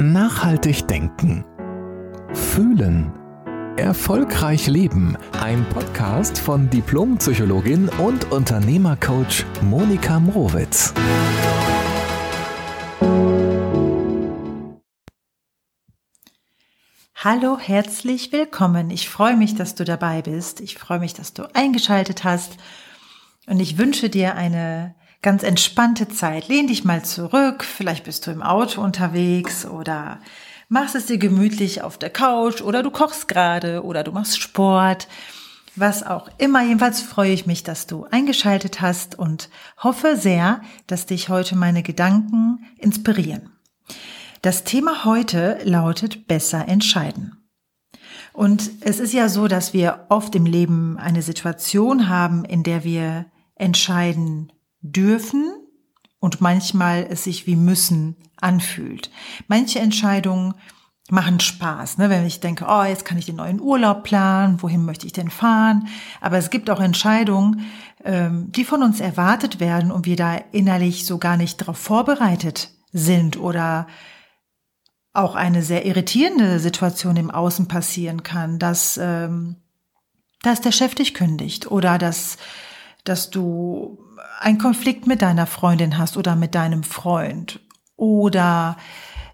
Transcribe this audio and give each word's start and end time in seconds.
Nachhaltig 0.00 0.88
denken. 0.88 1.44
Fühlen. 2.32 3.12
Erfolgreich 3.76 4.66
leben. 4.66 5.16
Ein 5.40 5.64
Podcast 5.68 6.36
von 6.36 6.68
Diplompsychologin 6.68 7.88
und 8.00 8.32
Unternehmercoach 8.32 9.44
Monika 9.62 10.18
Mrowitz. 10.18 10.92
Hallo, 17.14 17.58
herzlich 17.60 18.32
willkommen. 18.32 18.90
Ich 18.90 19.08
freue 19.08 19.36
mich, 19.36 19.54
dass 19.54 19.76
du 19.76 19.84
dabei 19.84 20.22
bist. 20.22 20.60
Ich 20.60 20.76
freue 20.76 20.98
mich, 20.98 21.14
dass 21.14 21.34
du 21.34 21.44
eingeschaltet 21.54 22.24
hast. 22.24 22.56
Und 23.46 23.60
ich 23.60 23.78
wünsche 23.78 24.10
dir 24.10 24.34
eine 24.34 24.96
ganz 25.24 25.42
entspannte 25.42 26.06
Zeit. 26.06 26.48
Lehn 26.48 26.66
dich 26.66 26.84
mal 26.84 27.02
zurück, 27.02 27.64
vielleicht 27.64 28.04
bist 28.04 28.26
du 28.26 28.30
im 28.30 28.42
Auto 28.42 28.82
unterwegs 28.82 29.64
oder 29.64 30.20
machst 30.68 30.94
es 30.94 31.06
dir 31.06 31.16
gemütlich 31.16 31.80
auf 31.82 31.96
der 31.96 32.10
Couch 32.10 32.60
oder 32.60 32.82
du 32.82 32.90
kochst 32.90 33.26
gerade 33.26 33.82
oder 33.82 34.04
du 34.04 34.12
machst 34.12 34.38
Sport. 34.38 35.08
Was 35.76 36.06
auch 36.06 36.28
immer. 36.36 36.62
Jedenfalls 36.62 37.00
freue 37.00 37.32
ich 37.32 37.46
mich, 37.46 37.64
dass 37.64 37.86
du 37.86 38.04
eingeschaltet 38.10 38.82
hast 38.82 39.18
und 39.18 39.48
hoffe 39.82 40.16
sehr, 40.16 40.60
dass 40.86 41.06
dich 41.06 41.30
heute 41.30 41.56
meine 41.56 41.82
Gedanken 41.82 42.66
inspirieren. 42.78 43.50
Das 44.42 44.62
Thema 44.62 45.06
heute 45.06 45.58
lautet 45.64 46.28
besser 46.28 46.68
entscheiden. 46.68 47.48
Und 48.34 48.70
es 48.82 49.00
ist 49.00 49.14
ja 49.14 49.30
so, 49.30 49.48
dass 49.48 49.72
wir 49.72 50.06
oft 50.10 50.34
im 50.34 50.44
Leben 50.44 50.98
eine 50.98 51.22
Situation 51.22 52.10
haben, 52.10 52.44
in 52.44 52.62
der 52.62 52.84
wir 52.84 53.26
entscheiden 53.56 54.52
dürfen 54.84 55.50
und 56.20 56.40
manchmal 56.40 57.06
es 57.10 57.24
sich 57.24 57.46
wie 57.46 57.56
müssen 57.56 58.16
anfühlt. 58.40 59.10
Manche 59.48 59.80
Entscheidungen 59.80 60.54
machen 61.10 61.40
Spaß, 61.40 61.98
ne? 61.98 62.08
wenn 62.08 62.24
ich 62.24 62.40
denke, 62.40 62.66
oh, 62.68 62.82
jetzt 62.82 63.04
kann 63.04 63.18
ich 63.18 63.26
den 63.26 63.36
neuen 63.36 63.60
Urlaub 63.60 64.04
planen, 64.04 64.62
wohin 64.62 64.84
möchte 64.84 65.06
ich 65.06 65.12
denn 65.12 65.30
fahren? 65.30 65.88
Aber 66.20 66.38
es 66.38 66.50
gibt 66.50 66.70
auch 66.70 66.80
Entscheidungen, 66.80 67.66
ähm, 68.04 68.50
die 68.52 68.64
von 68.64 68.82
uns 68.82 69.00
erwartet 69.00 69.60
werden 69.60 69.90
und 69.90 70.06
wir 70.06 70.16
da 70.16 70.36
innerlich 70.52 71.04
so 71.04 71.18
gar 71.18 71.36
nicht 71.36 71.60
darauf 71.60 71.76
vorbereitet 71.76 72.70
sind 72.92 73.38
oder 73.38 73.86
auch 75.12 75.34
eine 75.34 75.62
sehr 75.62 75.84
irritierende 75.86 76.58
Situation 76.58 77.16
im 77.16 77.30
Außen 77.30 77.68
passieren 77.68 78.22
kann, 78.22 78.58
dass, 78.58 78.98
ähm, 79.00 79.56
dass 80.42 80.60
der 80.60 80.72
Chef 80.72 80.94
dich 80.94 81.14
kündigt 81.14 81.70
oder 81.70 81.98
dass, 81.98 82.36
dass 83.04 83.30
du 83.30 84.03
einen 84.44 84.58
Konflikt 84.58 85.06
mit 85.06 85.22
deiner 85.22 85.46
Freundin 85.46 85.96
hast 85.98 86.16
oder 86.16 86.36
mit 86.36 86.54
deinem 86.54 86.82
Freund 86.82 87.60
oder 87.96 88.76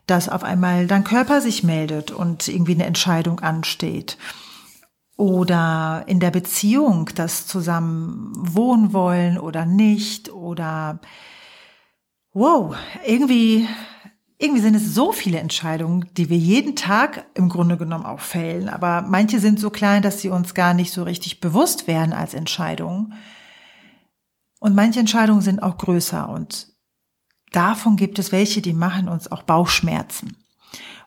dass 0.07 0.29
auf 0.29 0.45
einmal 0.45 0.87
dein 0.87 1.05
Körper 1.05 1.41
sich 1.41 1.63
meldet 1.63 2.11
und 2.11 2.49
irgendwie 2.49 2.75
eine 2.75 2.87
Entscheidung 2.87 3.41
ansteht 3.41 4.19
oder 5.17 6.05
in 6.07 6.21
der 6.21 6.31
Beziehung 6.31 7.11
das 7.15 7.47
zusammen 7.47 8.33
wohnen 8.37 8.93
wollen 8.93 9.39
oder 9.39 9.67
nicht 9.67 10.33
oder 10.33 11.01
wow, 12.33 12.77
irgendwie 13.05 13.69
irgendwie 14.39 14.63
sind 14.63 14.75
es 14.75 14.95
so 14.95 15.13
viele 15.13 15.39
Entscheidungen, 15.39 16.07
die 16.17 16.31
wir 16.31 16.39
jeden 16.39 16.75
Tag 16.75 17.27
im 17.35 17.51
Grunde 17.51 17.77
genommen 17.77 18.07
auch 18.07 18.21
fällen, 18.21 18.71
aber 18.71 19.03
manche 19.03 19.39
sind 19.39 19.61
so 19.61 19.69
klein, 19.69 20.03
dass 20.03 20.21
sie 20.21 20.31
uns 20.31 20.55
gar 20.55 20.73
nicht 20.73 20.93
so 20.93 21.03
richtig 21.03 21.41
bewusst 21.41 21.87
werden 21.87 22.15
als 22.15 22.33
Entscheidungen. 22.33 23.13
Und 24.61 24.77
manche 24.77 25.01
Entscheidungen 25.01 25.41
sind 25.41 25.63
auch 25.63 25.79
größer 25.79 26.29
und 26.29 26.69
davon 27.51 27.97
gibt 27.97 28.19
es 28.21 28.31
welche, 28.31 28.63
die 28.63 28.75
machen 28.75 29.09
uns 29.09 29.33
auch 29.33 29.43
Bauchschmerzen 29.43 30.37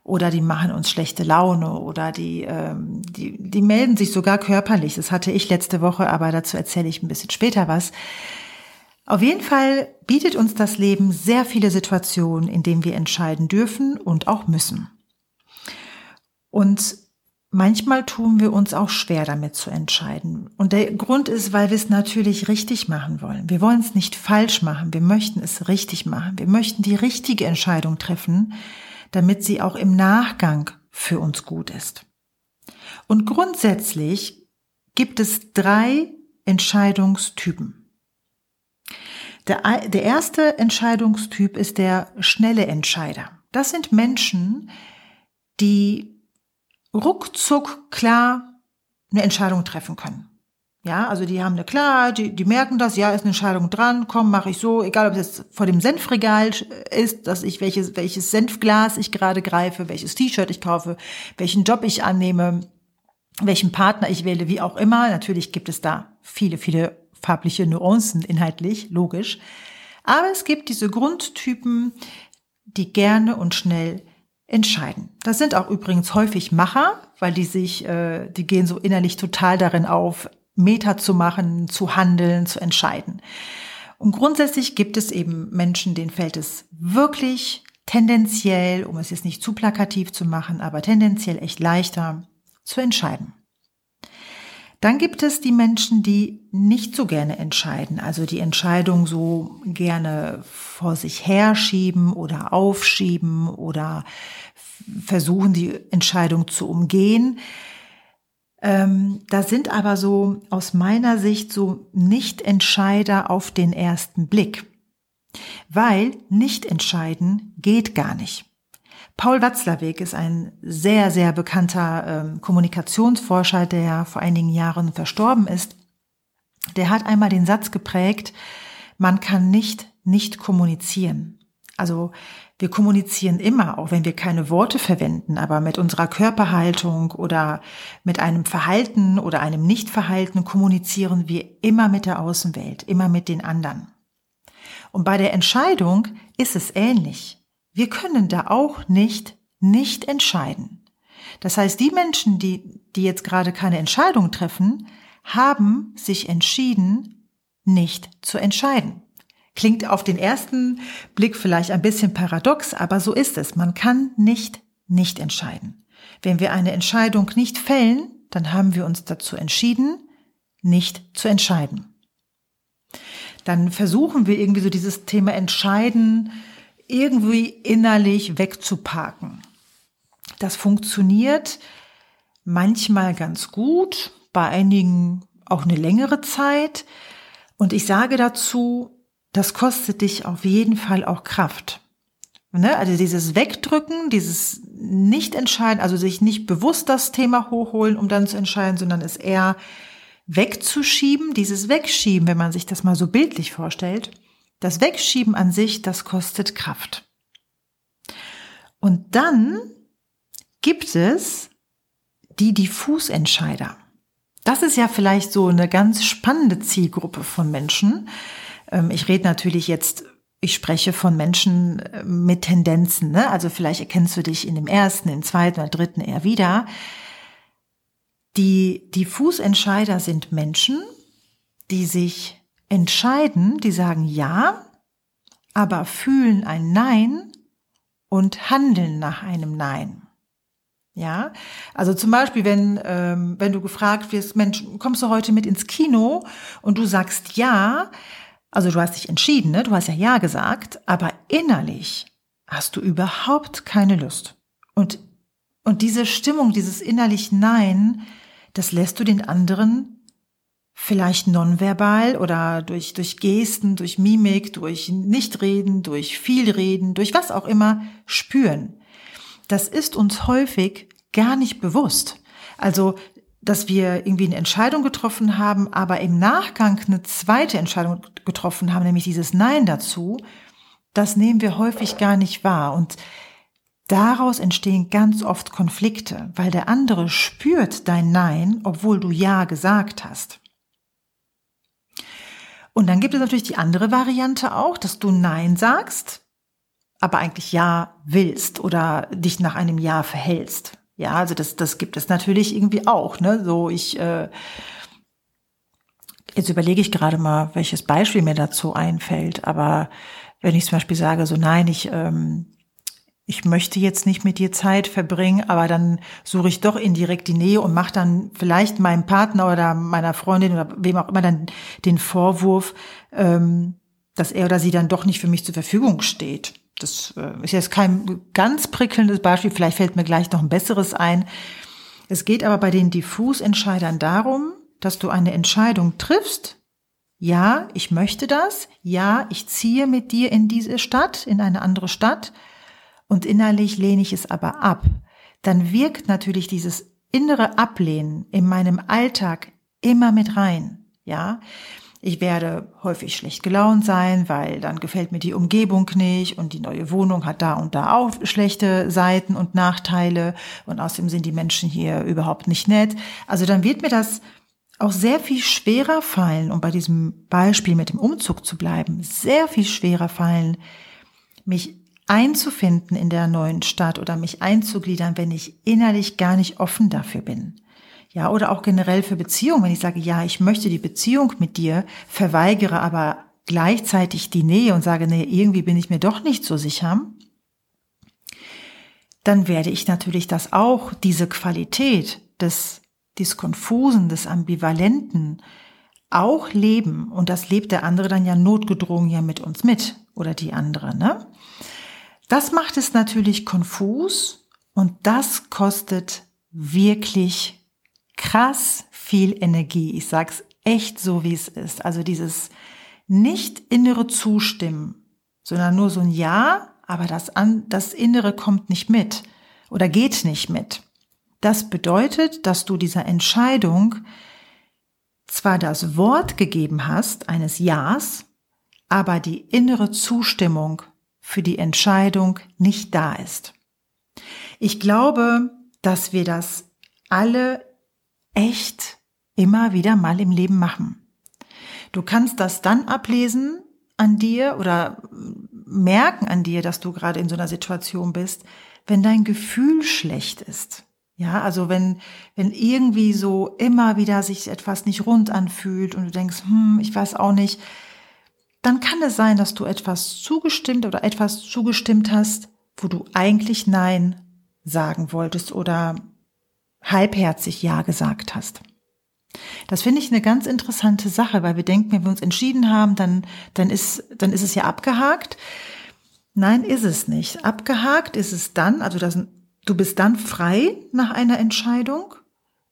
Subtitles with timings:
[0.04, 4.96] oder die machen uns schlechte Laune oder die, ähm, die, die melden sich sogar körperlich.
[4.96, 7.92] Das hatte ich letzte Woche, aber dazu erzähle ich ein bisschen später was.
[9.06, 13.98] Auf jeden Fall bietet uns das Leben sehr viele Situationen, in denen wir entscheiden dürfen
[13.98, 14.90] und auch müssen.
[16.50, 16.98] Und
[17.56, 20.50] Manchmal tun wir uns auch schwer damit zu entscheiden.
[20.58, 23.48] Und der Grund ist, weil wir es natürlich richtig machen wollen.
[23.48, 24.92] Wir wollen es nicht falsch machen.
[24.92, 26.40] Wir möchten es richtig machen.
[26.40, 28.54] Wir möchten die richtige Entscheidung treffen,
[29.12, 32.08] damit sie auch im Nachgang für uns gut ist.
[33.06, 34.48] Und grundsätzlich
[34.96, 36.12] gibt es drei
[36.46, 37.88] Entscheidungstypen.
[39.46, 43.30] Der, der erste Entscheidungstyp ist der schnelle Entscheider.
[43.52, 44.72] Das sind Menschen,
[45.60, 46.13] die
[46.94, 48.60] ruckzuck klar
[49.12, 50.30] eine Entscheidung treffen können.
[50.86, 54.06] Ja, also die haben eine klar, die, die merken das, ja, ist eine Entscheidung dran,
[54.10, 56.52] komm, mache ich so, egal ob es jetzt vor dem Senfregal
[56.92, 60.98] ist, dass ich welches, welches Senfglas ich gerade greife, welches T-Shirt ich kaufe,
[61.38, 62.68] welchen Job ich annehme,
[63.42, 65.10] welchen Partner ich wähle, wie auch immer.
[65.10, 69.40] Natürlich gibt es da viele, viele farbliche Nuancen inhaltlich, logisch.
[70.04, 71.94] Aber es gibt diese Grundtypen,
[72.66, 74.04] die gerne und schnell
[74.54, 75.10] entscheiden.
[75.24, 79.58] Das sind auch übrigens häufig Macher, weil die sich, äh, die gehen so innerlich total
[79.58, 83.22] darin auf, Meta zu machen, zu handeln, zu entscheiden.
[83.98, 89.42] Und grundsätzlich gibt es eben Menschen, denen fällt es wirklich tendenziell, um es jetzt nicht
[89.42, 92.28] zu plakativ zu machen, aber tendenziell echt leichter
[92.64, 93.34] zu entscheiden.
[94.84, 100.44] Dann gibt es die Menschen, die nicht so gerne entscheiden, also die Entscheidung so gerne
[100.44, 104.04] vor sich herschieben oder aufschieben oder
[105.06, 107.40] versuchen, die Entscheidung zu umgehen.
[108.62, 114.66] Ähm, da sind aber so aus meiner Sicht so Nicht-Entscheider auf den ersten Blick,
[115.70, 118.46] weil nicht entscheiden geht gar nicht.
[119.18, 125.76] Paul Watzlawick ist ein sehr, sehr bekannter ähm, Kommunikationsforscher, der vor einigen Jahren verstorben ist.
[126.76, 128.34] Der hat einmal den Satz geprägt,
[128.98, 131.40] man kann nicht nicht kommunizieren.
[131.78, 132.12] Also
[132.64, 137.60] wir kommunizieren immer, auch wenn wir keine Worte verwenden, aber mit unserer Körperhaltung oder
[138.06, 143.44] mit einem Verhalten oder einem Nichtverhalten kommunizieren wir immer mit der Außenwelt, immer mit den
[143.44, 143.90] anderen.
[144.94, 146.08] Und bei der Entscheidung
[146.38, 147.44] ist es ähnlich.
[147.74, 150.86] Wir können da auch nicht nicht entscheiden.
[151.42, 154.88] Das heißt, die Menschen, die, die jetzt gerade keine Entscheidung treffen,
[155.26, 157.30] haben sich entschieden,
[157.66, 159.03] nicht zu entscheiden.
[159.56, 160.80] Klingt auf den ersten
[161.16, 163.56] Blick vielleicht ein bisschen paradox, aber so ist es.
[163.56, 165.86] Man kann nicht nicht entscheiden.
[166.22, 170.10] Wenn wir eine Entscheidung nicht fällen, dann haben wir uns dazu entschieden,
[170.62, 171.94] nicht zu entscheiden.
[173.44, 176.32] Dann versuchen wir irgendwie so dieses Thema Entscheiden
[176.88, 179.42] irgendwie innerlich wegzuparken.
[180.40, 181.60] Das funktioniert
[182.46, 186.86] manchmal ganz gut, bei einigen auch eine längere Zeit.
[187.58, 188.93] Und ich sage dazu,
[189.34, 191.82] das kostet dich auf jeden Fall auch Kraft.
[192.52, 192.78] Ne?
[192.78, 198.38] Also dieses Wegdrücken, dieses Nicht-Entscheiden, also sich nicht bewusst das Thema hochholen, um dann zu
[198.38, 199.58] entscheiden, sondern es eher
[200.28, 204.12] wegzuschieben, dieses Wegschieben, wenn man sich das mal so bildlich vorstellt,
[204.60, 207.04] das Wegschieben an sich, das kostet Kraft.
[208.80, 209.60] Und dann
[210.62, 211.50] gibt es
[212.40, 213.78] die Diffusentscheider.
[214.44, 218.10] Das ist ja vielleicht so eine ganz spannende Zielgruppe von Menschen.
[218.72, 220.04] Ähm, ich rede natürlich jetzt,
[220.42, 223.12] ich spreche von Menschen äh, mit Tendenzen.
[223.12, 223.30] Ne?
[223.30, 226.66] Also vielleicht erkennst du dich in dem ersten, im zweiten oder dritten eher wieder.
[228.36, 230.82] Die Diffusentscheider sind Menschen,
[231.70, 234.66] die sich entscheiden, die sagen Ja,
[235.54, 237.32] aber fühlen ein Nein
[238.10, 240.04] und handeln nach einem Nein.
[240.96, 241.34] Ja,
[241.74, 245.66] also zum Beispiel, wenn, ähm, wenn du gefragt wirst, Mensch, kommst du heute mit ins
[245.66, 246.24] Kino
[246.62, 247.90] und du sagst ja,
[248.54, 249.64] also du hast dich entschieden, ne?
[249.64, 252.06] du hast ja ja gesagt, aber innerlich
[252.48, 254.36] hast du überhaupt keine Lust.
[254.76, 255.00] Und,
[255.64, 258.02] und diese Stimmung, dieses innerlich Nein,
[258.54, 260.06] das lässt du den anderen
[260.74, 267.46] vielleicht nonverbal oder durch, durch Gesten, durch Mimik, durch Nichtreden, durch Vielreden, durch was auch
[267.46, 268.76] immer spüren
[269.48, 272.20] das ist uns häufig gar nicht bewusst.
[272.58, 272.96] Also,
[273.44, 278.84] dass wir irgendwie eine Entscheidung getroffen haben, aber im Nachgang eine zweite Entscheidung getroffen haben,
[278.84, 280.18] nämlich dieses Nein dazu,
[280.94, 282.74] das nehmen wir häufig gar nicht wahr.
[282.74, 282.96] Und
[283.88, 290.06] daraus entstehen ganz oft Konflikte, weil der andere spürt dein Nein, obwohl du Ja gesagt
[290.06, 290.40] hast.
[292.74, 296.26] Und dann gibt es natürlich die andere Variante auch, dass du Nein sagst,
[297.00, 300.80] aber eigentlich Ja willst oder dich nach einem Ja verhältst.
[300.96, 303.20] Ja, also das, das gibt es natürlich irgendwie auch.
[303.20, 303.44] Ne?
[303.44, 304.30] So ich äh,
[306.36, 309.46] jetzt überlege ich gerade mal, welches Beispiel mir dazu einfällt.
[309.46, 309.90] Aber
[310.42, 312.48] wenn ich zum Beispiel sage, so nein, ich ähm,
[313.26, 317.34] ich möchte jetzt nicht mit dir Zeit verbringen, aber dann suche ich doch indirekt die
[317.34, 321.46] Nähe und mache dann vielleicht meinem Partner oder meiner Freundin oder wem auch immer dann
[321.86, 322.74] den Vorwurf,
[323.14, 323.76] ähm,
[324.16, 327.52] dass er oder sie dann doch nicht für mich zur Verfügung steht das äh, ist
[327.52, 331.26] jetzt kein ganz prickelndes Beispiel, vielleicht fällt mir gleich noch ein besseres ein.
[332.10, 336.58] Es geht aber bei den Diffusentscheidern darum, dass du eine Entscheidung triffst.
[337.18, 338.68] Ja, ich möchte das.
[338.82, 342.34] Ja, ich ziehe mit dir in diese Stadt, in eine andere Stadt.
[343.08, 344.84] Und innerlich lehne ich es aber ab.
[345.42, 350.86] Dann wirkt natürlich dieses innere Ablehnen in meinem Alltag immer mit rein.
[351.06, 351.40] Ja,
[352.06, 356.60] ich werde häufig schlecht gelaunt sein, weil dann gefällt mir die Umgebung nicht und die
[356.60, 360.36] neue Wohnung hat da und da auch schlechte Seiten und Nachteile
[360.66, 362.94] und außerdem sind die Menschen hier überhaupt nicht nett.
[363.26, 364.20] Also dann wird mir das
[364.80, 369.48] auch sehr viel schwerer fallen, um bei diesem Beispiel mit dem Umzug zu bleiben, sehr
[369.48, 370.58] viel schwerer fallen,
[371.46, 371.78] mich
[372.08, 377.22] einzufinden in der neuen Stadt oder mich einzugliedern, wenn ich innerlich gar nicht offen dafür
[377.22, 377.62] bin.
[378.14, 381.58] Ja, oder auch generell für Beziehungen, wenn ich sage, ja, ich möchte die Beziehung mit
[381.58, 386.46] dir, verweigere aber gleichzeitig die Nähe und sage, nee, irgendwie bin ich mir doch nicht
[386.46, 387.02] so sicher,
[389.24, 392.82] dann werde ich natürlich das auch, diese Qualität des,
[393.18, 395.42] des Konfusen, des Ambivalenten
[396.12, 397.12] auch leben.
[397.12, 400.96] Und das lebt der andere dann ja notgedrungen ja mit uns mit oder die andere,
[400.96, 401.26] ne?
[402.30, 407.63] Das macht es natürlich konfus und das kostet wirklich
[408.24, 409.98] krass viel Energie.
[409.98, 411.84] Ich sag's echt so, wie es ist.
[411.84, 412.50] Also dieses
[413.06, 414.96] nicht innere Zustimmen,
[415.44, 419.24] sondern nur so ein Ja, aber das, an, das Innere kommt nicht mit
[419.70, 420.84] oder geht nicht mit.
[421.42, 423.96] Das bedeutet, dass du dieser Entscheidung
[425.28, 428.26] zwar das Wort gegeben hast eines Ja's,
[428.88, 430.82] aber die innere Zustimmung
[431.20, 433.54] für die Entscheidung nicht da ist.
[434.60, 435.52] Ich glaube,
[435.82, 436.70] dass wir das
[437.10, 437.73] alle
[438.34, 439.00] echt
[439.36, 441.08] immer wieder mal im Leben machen.
[441.92, 443.62] Du kannst das dann ablesen
[443.98, 445.02] an dir oder
[445.66, 448.44] merken an dir, dass du gerade in so einer Situation bist,
[448.88, 450.84] wenn dein Gefühl schlecht ist.
[451.16, 452.00] Ja, also wenn,
[452.36, 456.94] wenn irgendwie so immer wieder sich etwas nicht rund anfühlt und du denkst, hm, ich
[456.94, 457.60] weiß auch nicht,
[458.64, 463.68] dann kann es sein, dass du etwas zugestimmt oder etwas zugestimmt hast, wo du eigentlich
[463.68, 464.22] Nein
[464.64, 465.96] sagen wolltest oder
[466.84, 468.62] halbherzig Ja gesagt hast.
[469.68, 472.96] Das finde ich eine ganz interessante Sache, weil wir denken, wenn wir uns entschieden haben,
[472.96, 475.38] dann, dann ist, dann ist es ja abgehakt.
[476.36, 477.44] Nein, ist es nicht.
[477.46, 479.18] Abgehakt ist es dann, also das,
[479.66, 482.16] du bist dann frei nach einer Entscheidung,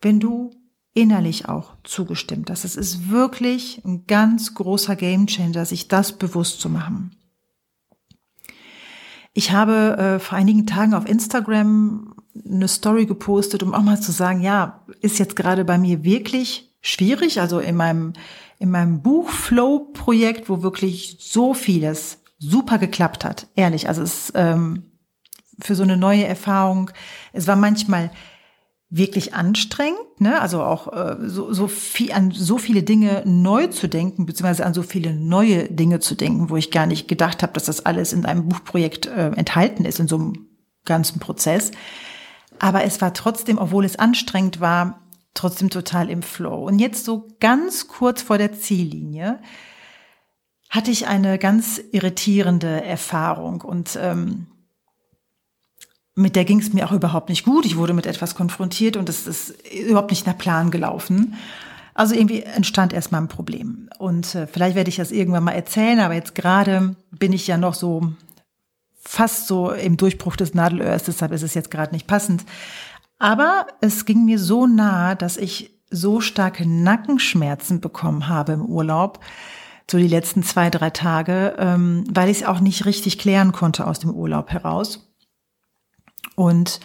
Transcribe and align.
wenn 0.01 0.19
du 0.19 0.51
innerlich 0.93 1.47
auch 1.47 1.75
zugestimmt 1.83 2.49
hast. 2.49 2.65
Es 2.65 2.75
ist 2.75 3.09
wirklich 3.09 3.81
ein 3.85 4.05
ganz 4.07 4.53
großer 4.53 4.95
Gamechanger, 4.95 5.65
sich 5.65 5.87
das 5.87 6.17
bewusst 6.17 6.59
zu 6.59 6.69
machen. 6.69 7.15
Ich 9.33 9.51
habe 9.51 9.97
äh, 9.97 10.19
vor 10.19 10.37
einigen 10.37 10.67
Tagen 10.67 10.93
auf 10.93 11.07
Instagram 11.07 12.13
eine 12.45 12.67
Story 12.67 13.05
gepostet, 13.05 13.63
um 13.63 13.73
auch 13.73 13.81
mal 13.81 13.99
zu 13.99 14.11
sagen, 14.11 14.41
ja, 14.41 14.85
ist 15.01 15.19
jetzt 15.19 15.35
gerade 15.35 15.65
bei 15.65 15.77
mir 15.77 16.03
wirklich 16.03 16.73
schwierig. 16.81 17.41
Also 17.41 17.59
in 17.59 17.75
meinem, 17.75 18.13
in 18.59 18.71
meinem 18.71 19.01
Buchflow-Projekt, 19.01 20.49
wo 20.49 20.63
wirklich 20.63 21.17
so 21.19 21.53
vieles 21.53 22.19
super 22.39 22.77
geklappt 22.77 23.25
hat. 23.25 23.47
Ehrlich, 23.55 23.87
also 23.87 24.01
es 24.01 24.31
ähm, 24.35 24.91
für 25.59 25.75
so 25.75 25.83
eine 25.83 25.97
neue 25.97 26.25
Erfahrung. 26.25 26.91
Es 27.33 27.47
war 27.47 27.55
manchmal 27.55 28.11
wirklich 28.89 29.33
anstrengend, 29.33 30.19
ne? 30.19 30.41
Also 30.41 30.61
auch 30.63 30.91
äh, 30.91 31.15
so, 31.21 31.53
so 31.53 31.67
viel 31.67 32.11
an 32.11 32.31
so 32.31 32.57
viele 32.57 32.83
Dinge 32.83 33.23
neu 33.25 33.67
zu 33.67 33.87
denken, 33.87 34.25
beziehungsweise 34.25 34.65
an 34.65 34.73
so 34.73 34.83
viele 34.83 35.13
neue 35.13 35.69
Dinge 35.69 36.01
zu 36.01 36.13
denken, 36.13 36.49
wo 36.49 36.57
ich 36.57 36.71
gar 36.71 36.87
nicht 36.87 37.07
gedacht 37.07 37.41
habe, 37.41 37.53
dass 37.53 37.65
das 37.65 37.85
alles 37.85 38.11
in 38.11 38.25
einem 38.25 38.49
Buchprojekt 38.49 39.05
äh, 39.05 39.29
enthalten 39.29 39.85
ist 39.85 39.99
in 39.99 40.09
so 40.09 40.17
einem 40.17 40.47
ganzen 40.83 41.19
Prozess. 41.19 41.71
Aber 42.63 42.83
es 42.83 43.01
war 43.01 43.15
trotzdem, 43.15 43.57
obwohl 43.57 43.85
es 43.85 43.95
anstrengend 43.95 44.59
war, 44.59 45.01
trotzdem 45.33 45.71
total 45.71 46.11
im 46.11 46.21
Flow. 46.21 46.63
Und 46.67 46.77
jetzt 46.77 47.05
so 47.05 47.27
ganz 47.39 47.87
kurz 47.87 48.21
vor 48.21 48.37
der 48.37 48.53
Ziellinie 48.53 49.39
hatte 50.69 50.91
ich 50.91 51.07
eine 51.07 51.39
ganz 51.39 51.81
irritierende 51.91 52.83
Erfahrung 52.85 53.61
und 53.61 53.97
ähm, 53.99 54.45
mit 56.13 56.35
der 56.35 56.45
ging 56.45 56.59
es 56.59 56.71
mir 56.71 56.85
auch 56.85 56.91
überhaupt 56.91 57.29
nicht 57.29 57.45
gut. 57.45 57.65
Ich 57.65 57.77
wurde 57.77 57.93
mit 57.93 58.05
etwas 58.05 58.35
konfrontiert 58.35 58.95
und 58.95 59.09
es 59.09 59.25
ist 59.25 59.55
überhaupt 59.71 60.11
nicht 60.11 60.27
nach 60.27 60.37
Plan 60.37 60.69
gelaufen. 60.69 61.33
Also 61.95 62.13
irgendwie 62.13 62.43
entstand 62.43 62.93
erstmal 62.93 63.21
ein 63.21 63.27
Problem. 63.27 63.89
Und 63.97 64.35
äh, 64.35 64.45
vielleicht 64.45 64.75
werde 64.75 64.89
ich 64.89 64.97
das 64.97 65.11
irgendwann 65.11 65.45
mal 65.45 65.53
erzählen, 65.53 65.99
aber 65.99 66.13
jetzt 66.13 66.35
gerade 66.35 66.95
bin 67.09 67.33
ich 67.33 67.47
ja 67.47 67.57
noch 67.57 67.73
so 67.73 68.13
fast 69.01 69.47
so 69.47 69.71
im 69.71 69.97
Durchbruch 69.97 70.35
des 70.35 70.53
Nadelöhrs, 70.53 71.03
deshalb 71.03 71.31
ist 71.31 71.43
es 71.43 71.53
jetzt 71.53 71.71
gerade 71.71 71.93
nicht 71.93 72.07
passend. 72.07 72.45
Aber 73.19 73.67
es 73.81 74.05
ging 74.05 74.25
mir 74.25 74.39
so 74.39 74.67
nah, 74.67 75.15
dass 75.15 75.37
ich 75.37 75.79
so 75.89 76.21
starke 76.21 76.65
Nackenschmerzen 76.65 77.81
bekommen 77.81 78.27
habe 78.27 78.53
im 78.53 78.65
Urlaub, 78.65 79.19
so 79.89 79.97
die 79.97 80.07
letzten 80.07 80.41
zwei, 80.41 80.69
drei 80.69 80.89
Tage, 80.89 81.55
ähm, 81.57 82.05
weil 82.09 82.29
ich 82.29 82.37
es 82.37 82.47
auch 82.47 82.61
nicht 82.61 82.85
richtig 82.85 83.19
klären 83.19 83.51
konnte 83.51 83.85
aus 83.85 83.99
dem 83.99 84.11
Urlaub 84.11 84.49
heraus. 84.49 85.13
Und 86.35 86.79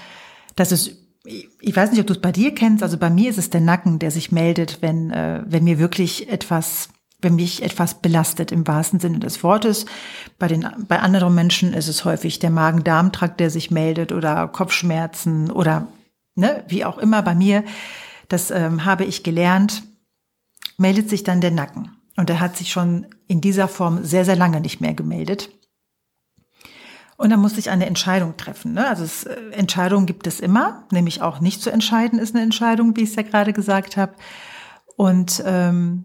das 0.56 0.72
ist, 0.72 0.96
ich 1.24 1.76
weiß 1.76 1.90
nicht, 1.90 2.00
ob 2.00 2.06
du 2.06 2.14
es 2.14 2.20
bei 2.20 2.32
dir 2.32 2.54
kennst, 2.54 2.82
also 2.82 2.98
bei 2.98 3.10
mir 3.10 3.30
ist 3.30 3.38
es 3.38 3.50
der 3.50 3.60
Nacken, 3.60 3.98
der 3.98 4.10
sich 4.10 4.32
meldet, 4.32 4.82
wenn, 4.82 5.10
äh, 5.10 5.42
wenn 5.46 5.64
mir 5.64 5.78
wirklich 5.78 6.28
etwas, 6.28 6.88
wenn 7.26 7.34
mich 7.34 7.64
etwas 7.64 7.94
belastet 7.94 8.52
im 8.52 8.68
wahrsten 8.68 9.00
Sinne 9.00 9.18
des 9.18 9.42
Wortes. 9.42 9.84
Bei 10.38 10.46
den, 10.46 10.64
bei 10.86 11.00
anderen 11.00 11.34
Menschen 11.34 11.74
ist 11.74 11.88
es 11.88 12.04
häufig 12.04 12.38
der 12.38 12.50
Magen-Darm-Trakt, 12.50 13.40
der 13.40 13.50
sich 13.50 13.72
meldet 13.72 14.12
oder 14.12 14.46
Kopfschmerzen 14.46 15.50
oder, 15.50 15.88
ne, 16.36 16.62
wie 16.68 16.84
auch 16.84 16.98
immer 16.98 17.22
bei 17.22 17.34
mir. 17.34 17.64
Das 18.28 18.52
ähm, 18.52 18.84
habe 18.84 19.04
ich 19.04 19.24
gelernt, 19.24 19.82
meldet 20.78 21.10
sich 21.10 21.24
dann 21.24 21.40
der 21.40 21.50
Nacken. 21.50 21.90
Und 22.16 22.30
er 22.30 22.38
hat 22.38 22.56
sich 22.56 22.70
schon 22.70 23.06
in 23.26 23.40
dieser 23.40 23.66
Form 23.66 24.04
sehr, 24.04 24.24
sehr 24.24 24.36
lange 24.36 24.60
nicht 24.60 24.80
mehr 24.80 24.94
gemeldet. 24.94 25.50
Und 27.16 27.30
dann 27.30 27.40
musste 27.40 27.58
ich 27.58 27.70
eine 27.70 27.86
Entscheidung 27.86 28.36
treffen. 28.36 28.74
Ne? 28.74 28.86
Also 28.86 29.02
es, 29.02 29.24
äh, 29.24 29.34
Entscheidungen 29.50 30.06
gibt 30.06 30.28
es 30.28 30.38
immer, 30.38 30.84
nämlich 30.92 31.22
auch 31.22 31.40
nicht 31.40 31.60
zu 31.60 31.70
entscheiden 31.70 32.20
ist 32.20 32.36
eine 32.36 32.44
Entscheidung, 32.44 32.96
wie 32.96 33.02
ich 33.02 33.10
es 33.10 33.16
ja 33.16 33.22
gerade 33.22 33.52
gesagt 33.52 33.96
habe. 33.96 34.14
Und 34.96 35.42
ähm, 35.44 36.04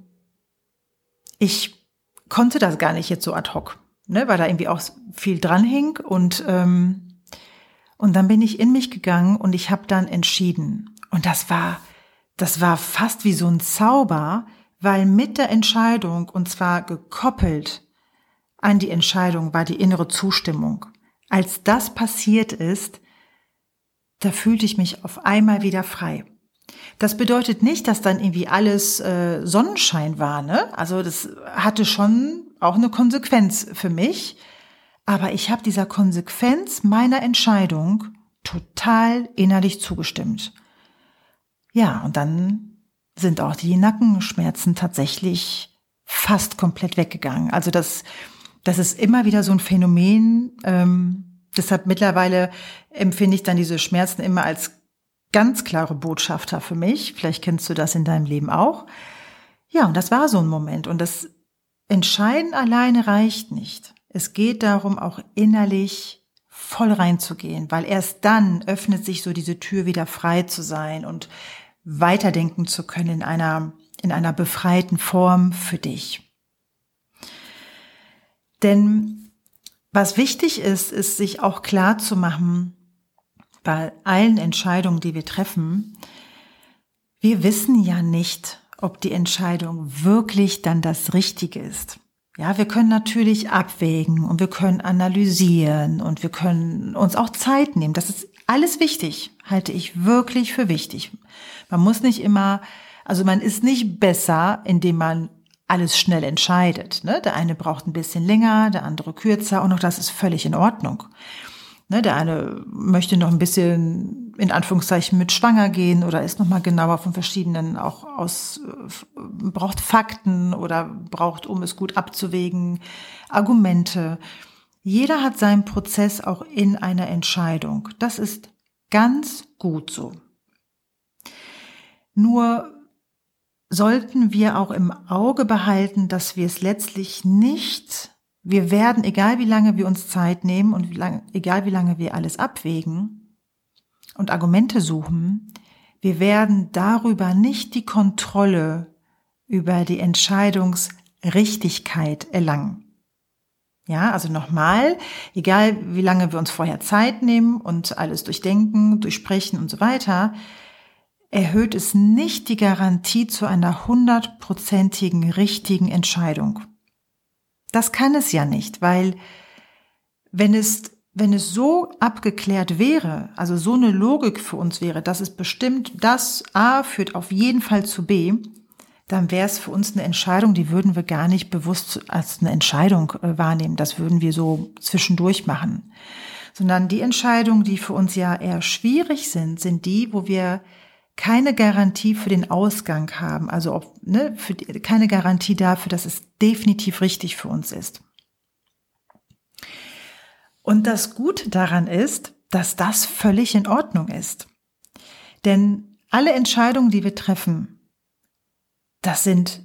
ich 1.42 1.90
konnte 2.30 2.60
das 2.60 2.78
gar 2.78 2.94
nicht 2.94 3.10
jetzt 3.10 3.26
so 3.26 3.34
ad 3.34 3.54
hoc, 3.54 3.80
ne? 4.06 4.28
weil 4.28 4.38
da 4.38 4.46
irgendwie 4.46 4.68
auch 4.68 4.80
viel 5.12 5.40
dran 5.40 5.64
hing. 5.64 5.98
Und, 5.98 6.46
ähm, 6.48 7.24
und 7.98 8.16
dann 8.16 8.28
bin 8.28 8.44
ich 8.44 8.60
in 8.60 8.72
mich 8.72 8.92
gegangen 8.92 9.38
und 9.38 9.54
ich 9.54 9.72
habe 9.72 9.88
dann 9.88 10.08
entschieden. 10.08 10.96
Und 11.10 11.26
das 11.26 11.50
war, 11.50 11.82
das 12.38 12.62
war 12.62 12.78
fast 12.78 13.26
wie 13.26 13.34
so 13.34 13.48
ein 13.48 13.60
Zauber, 13.60 14.46
weil 14.80 15.08
mit 15.08 15.40
der 15.40 15.50
Entscheidung, 15.50 16.30
und 16.30 16.48
zwar 16.48 16.84
gekoppelt 16.84 17.88
an 18.58 18.78
die 18.78 18.92
Entscheidung, 18.92 19.52
war 19.52 19.66
die 19.66 19.82
innere 19.82 20.08
Zustimmung. 20.08 20.86
Als 21.28 21.64
das 21.64 21.96
passiert 21.96 22.54
ist, 22.54 23.02
da 24.20 24.32
fühlte 24.32 24.66
ich 24.66 24.78
mich 24.78 25.04
auf 25.04 25.26
einmal 25.26 25.64
wieder 25.64 25.82
frei. 25.82 26.24
Das 27.00 27.18
bedeutet 27.18 27.64
nicht, 27.64 27.88
dass 27.88 28.02
dann 28.02 28.20
irgendwie 28.20 28.48
alles 28.48 29.00
äh, 29.00 29.42
Sonnenschein 29.44 30.20
war, 30.20 30.42
ne? 30.42 30.78
Also 30.78 31.02
das 31.02 31.30
hatte 31.54 31.86
schon 31.86 32.44
auch 32.60 32.76
eine 32.76 32.90
Konsequenz 32.90 33.68
für 33.74 33.90
mich, 33.90 34.38
aber 35.06 35.34
ich 35.34 35.50
habe 35.50 35.64
dieser 35.64 35.86
Konsequenz 35.86 36.84
meiner 36.84 37.22
Entscheidung 37.24 38.06
total 38.44 39.30
innerlich 39.36 39.82
zugestimmt. 39.82 40.54
Ja, 41.74 42.02
und 42.06 42.18
dann 42.18 42.78
sind 43.18 43.42
auch 43.42 43.56
die 43.56 43.76
Nackenschmerzen 43.76 44.76
tatsächlich 44.76 45.70
fast 46.06 46.58
komplett 46.58 46.98
weggegangen. 46.98 47.52
Also 47.52 47.72
das, 47.72 48.04
das 48.64 48.78
ist 48.78 49.00
immer 49.00 49.26
wieder 49.26 49.44
so 49.44 49.52
ein 49.52 49.60
Phänomen. 49.60 50.58
Ähm, 50.64 51.42
deshalb 51.56 51.86
mittlerweile 51.88 52.52
empfinde 52.90 53.36
ich 53.36 53.44
dann 53.44 53.58
diese 53.58 53.80
Schmerzen 53.80 54.22
immer 54.22 54.44
als 54.44 54.81
ganz 55.32 55.64
klare 55.64 55.96
Botschafter 55.96 56.62
für 56.62 56.76
mich. 56.76 57.14
Vielleicht 57.14 57.44
kennst 57.44 57.70
du 57.70 57.74
das 57.74 57.96
in 57.96 58.06
deinem 58.06 58.26
Leben 58.26 58.50
auch. 58.50 58.86
Ja, 59.68 59.86
und 59.86 59.96
das 59.96 60.12
war 60.12 60.28
so 60.28 60.40
ein 60.40 60.48
Moment. 60.48 60.88
Und 60.88 61.00
das 61.00 61.30
Entscheiden 61.88 62.54
alleine 62.54 63.08
reicht 63.08 63.52
nicht. 63.52 63.94
Es 64.10 64.34
geht 64.34 64.64
darum, 64.64 65.00
auch 65.00 65.20
innerlich 65.36 66.26
voll 66.48 66.92
reinzugehen, 66.92 67.72
weil 67.72 67.86
erst 67.86 68.24
dann 68.26 68.64
öffnet 68.68 69.06
sich 69.06 69.24
so 69.24 69.34
diese 69.34 69.60
Tür 69.60 69.86
wieder 69.86 70.06
frei 70.06 70.44
zu 70.44 70.62
sein 70.62 71.06
und 71.06 71.30
weiterdenken 71.84 72.68
zu 72.68 72.86
können 72.86 73.10
in 73.10 73.24
einer, 73.24 73.74
in 74.02 74.12
einer 74.12 74.34
befreiten 74.34 74.98
Form 74.98 75.54
für 75.54 75.78
dich. 75.78 76.32
Denn 78.64 79.32
was 79.92 80.18
wichtig 80.18 80.62
ist, 80.62 80.92
ist 80.92 81.18
sich 81.18 81.42
auch 81.42 81.62
klar 81.62 81.98
zu 81.98 82.16
machen, 82.16 82.78
bei 83.64 83.92
allen 84.04 84.38
Entscheidungen, 84.38 85.00
die 85.00 85.14
wir 85.14 85.26
treffen, 85.26 85.98
wir 87.20 87.44
wissen 87.44 87.84
ja 87.84 88.02
nicht, 88.02 88.60
ob 88.80 89.00
die 89.00 89.12
Entscheidung 89.12 89.92
wirklich 90.04 90.62
dann 90.62 90.82
das 90.82 91.14
Richtige 91.14 91.60
ist. 91.60 92.00
Ja, 92.38 92.58
wir 92.58 92.66
können 92.66 92.90
natürlich 92.90 93.50
abwägen 93.50 94.24
und 94.24 94.40
wir 94.40 94.48
können 94.48 94.82
analysieren 94.82 96.02
und 96.02 96.24
wir 96.24 96.32
können 96.32 96.96
uns 96.96 97.16
auch 97.16 97.30
Zeit 97.30 97.76
nehmen. 97.76 97.94
Das 97.94 98.10
ist 98.10 98.28
alles 98.48 98.80
wichtig, 98.80 99.32
halte 99.46 99.72
ich 99.72 100.06
wirklich 100.06 100.54
für 100.54 100.68
wichtig. 100.68 101.12
Man 101.70 101.82
muss 101.82 102.02
nicht 102.02 102.22
immer, 102.22 102.62
also 103.06 103.24
man 103.24 103.42
ist 103.42 103.64
nicht 103.64 104.00
besser, 104.00 104.62
indem 104.66 104.98
man 104.98 105.30
alles 105.68 105.98
schnell 105.98 106.24
entscheidet. 106.24 107.04
Ne? 107.04 107.22
Der 107.24 107.36
eine 107.36 107.56
braucht 107.56 107.88
ein 107.88 107.94
bisschen 107.94 108.26
länger, 108.26 108.72
der 108.72 108.84
andere 108.84 109.14
kürzer 109.14 109.64
und 109.64 109.72
auch 109.72 109.80
das 109.80 110.00
ist 110.00 110.10
völlig 110.10 110.46
in 110.46 110.56
Ordnung. 110.56 111.04
Ne? 111.92 112.02
Der 112.02 112.16
eine 112.16 112.64
möchte 112.68 113.18
noch 113.18 113.28
ein 113.28 113.38
bisschen 113.38 114.34
in 114.38 114.50
Anführungszeichen 114.50 115.18
mit 115.18 115.34
schwanger 115.34 115.68
gehen 115.68 116.06
oder 116.06 116.24
ist 116.24 116.40
noch 116.40 116.48
mal 116.48 116.62
genauer 116.62 117.00
von 117.00 117.12
verschiedenen 117.12 117.76
auch 117.76 118.06
aus 118.06 118.62
braucht 119.18 119.82
Fakten 119.82 120.54
oder 120.54 120.86
braucht, 120.86 121.46
um 121.46 121.62
es 121.64 121.76
gut 121.76 121.98
abzuwägen, 121.98 122.80
Argumente. 123.28 124.20
Jeder 124.84 125.22
hat 125.22 125.38
seinen 125.38 125.66
Prozess 125.66 126.22
auch 126.22 126.44
in 126.44 126.78
einer 126.78 127.10
Entscheidung. 127.10 127.90
Das 128.00 128.20
ist 128.20 128.50
ganz 128.90 129.44
gut 129.58 129.92
so. 129.92 130.14
Nur 132.14 132.74
sollten 133.70 134.32
wir 134.32 134.58
auch 134.58 134.72
im 134.72 134.92
Auge 135.10 135.44
behalten, 135.44 136.08
dass 136.08 136.38
wir 136.38 136.46
es 136.46 136.62
letztlich 136.62 137.26
nicht, 137.26 138.12
wir 138.44 138.72
werden, 138.72 139.04
egal 139.04 139.38
wie 139.40 139.46
lange 139.46 139.78
wir 139.78 139.88
uns 139.88 140.08
Zeit 140.08 140.44
nehmen 140.44 140.74
und 140.74 140.90
wie 140.90 140.96
lang, 140.96 141.22
egal 141.34 141.66
wie 141.66 141.70
lange 141.70 142.00
wir 142.00 142.16
alles 142.16 142.40
abwägen 142.40 143.38
und 144.16 144.32
Argumente 144.32 144.82
suchen, 144.82 145.54
wir 146.02 146.20
werden 146.20 146.72
darüber 146.72 147.36
nicht 147.36 147.76
die 147.76 147.86
Kontrolle 147.86 148.96
über 149.46 149.86
die 149.86 150.00
Entscheidungsrichtigkeit 150.00 152.28
erlangen. 152.32 152.88
Ja, 153.88 154.12
also 154.12 154.32
nochmal, 154.32 154.98
egal 155.36 155.78
wie 155.94 156.02
lange 156.02 156.32
wir 156.32 156.40
uns 156.40 156.50
vorher 156.50 156.80
Zeit 156.80 157.22
nehmen 157.24 157.60
und 157.60 157.98
alles 157.98 158.24
durchdenken, 158.24 159.02
durchsprechen 159.02 159.60
und 159.60 159.70
so 159.70 159.80
weiter, 159.80 160.34
erhöht 161.30 161.76
es 161.76 161.94
nicht 161.94 162.50
die 162.50 162.58
Garantie 162.58 163.28
zu 163.28 163.46
einer 163.46 163.88
hundertprozentigen 163.88 165.32
richtigen 165.32 165.90
Entscheidung. 165.90 166.62
Das 167.72 167.92
kann 167.92 168.16
es 168.16 168.32
ja 168.32 168.46
nicht, 168.46 168.82
weil 168.82 169.16
wenn 170.32 170.54
es, 170.54 170.92
wenn 171.14 171.34
es 171.34 171.52
so 171.52 171.92
abgeklärt 172.00 172.80
wäre, 172.80 173.30
also 173.36 173.58
so 173.58 173.74
eine 173.74 173.92
Logik 173.92 174.40
für 174.40 174.58
uns 174.58 174.82
wäre, 174.82 175.02
dass 175.02 175.22
es 175.22 175.36
bestimmt, 175.36 176.04
das 176.04 176.44
A 176.54 176.84
führt 176.84 177.16
auf 177.16 177.32
jeden 177.32 177.62
Fall 177.62 177.86
zu 177.86 178.06
B, 178.06 178.34
dann 179.12 179.30
wäre 179.30 179.46
es 179.46 179.60
für 179.60 179.72
uns 179.72 179.94
eine 179.94 180.04
Entscheidung, 180.04 180.54
die 180.54 180.70
würden 180.70 180.96
wir 180.96 181.04
gar 181.04 181.28
nicht 181.28 181.50
bewusst 181.50 182.10
als 182.10 182.40
eine 182.40 182.52
Entscheidung 182.52 183.12
äh, 183.22 183.38
wahrnehmen. 183.38 183.76
Das 183.76 184.00
würden 184.00 184.22
wir 184.22 184.32
so 184.32 184.72
zwischendurch 184.80 185.48
machen. 185.48 185.92
Sondern 186.54 186.88
die 186.88 187.02
Entscheidungen, 187.02 187.64
die 187.64 187.78
für 187.78 187.94
uns 187.94 188.16
ja 188.16 188.36
eher 188.36 188.62
schwierig 188.62 189.30
sind, 189.30 189.60
sind 189.60 189.86
die, 189.86 190.14
wo 190.14 190.28
wir 190.28 190.62
keine 191.22 191.54
Garantie 191.54 192.16
für 192.16 192.30
den 192.30 192.50
Ausgang 192.50 193.12
haben, 193.20 193.48
also 193.48 193.76
ob, 193.76 193.96
ne, 194.02 194.36
für 194.38 194.56
keine 194.56 195.08
Garantie 195.08 195.56
dafür, 195.56 195.92
dass 195.92 196.08
es 196.08 196.24
definitiv 196.42 197.00
richtig 197.00 197.36
für 197.36 197.48
uns 197.48 197.72
ist. 197.72 198.02
Und 200.64 200.88
das 200.88 201.14
Gute 201.14 201.52
daran 201.52 201.86
ist, 201.86 202.34
dass 202.50 202.76
das 202.76 203.06
völlig 203.06 203.54
in 203.54 203.68
Ordnung 203.68 204.08
ist. 204.08 204.48
Denn 205.46 206.00
alle 206.10 206.34
Entscheidungen, 206.34 206.90
die 206.90 207.04
wir 207.04 207.14
treffen, 207.14 207.80
das 209.04 209.24
sind 209.24 209.62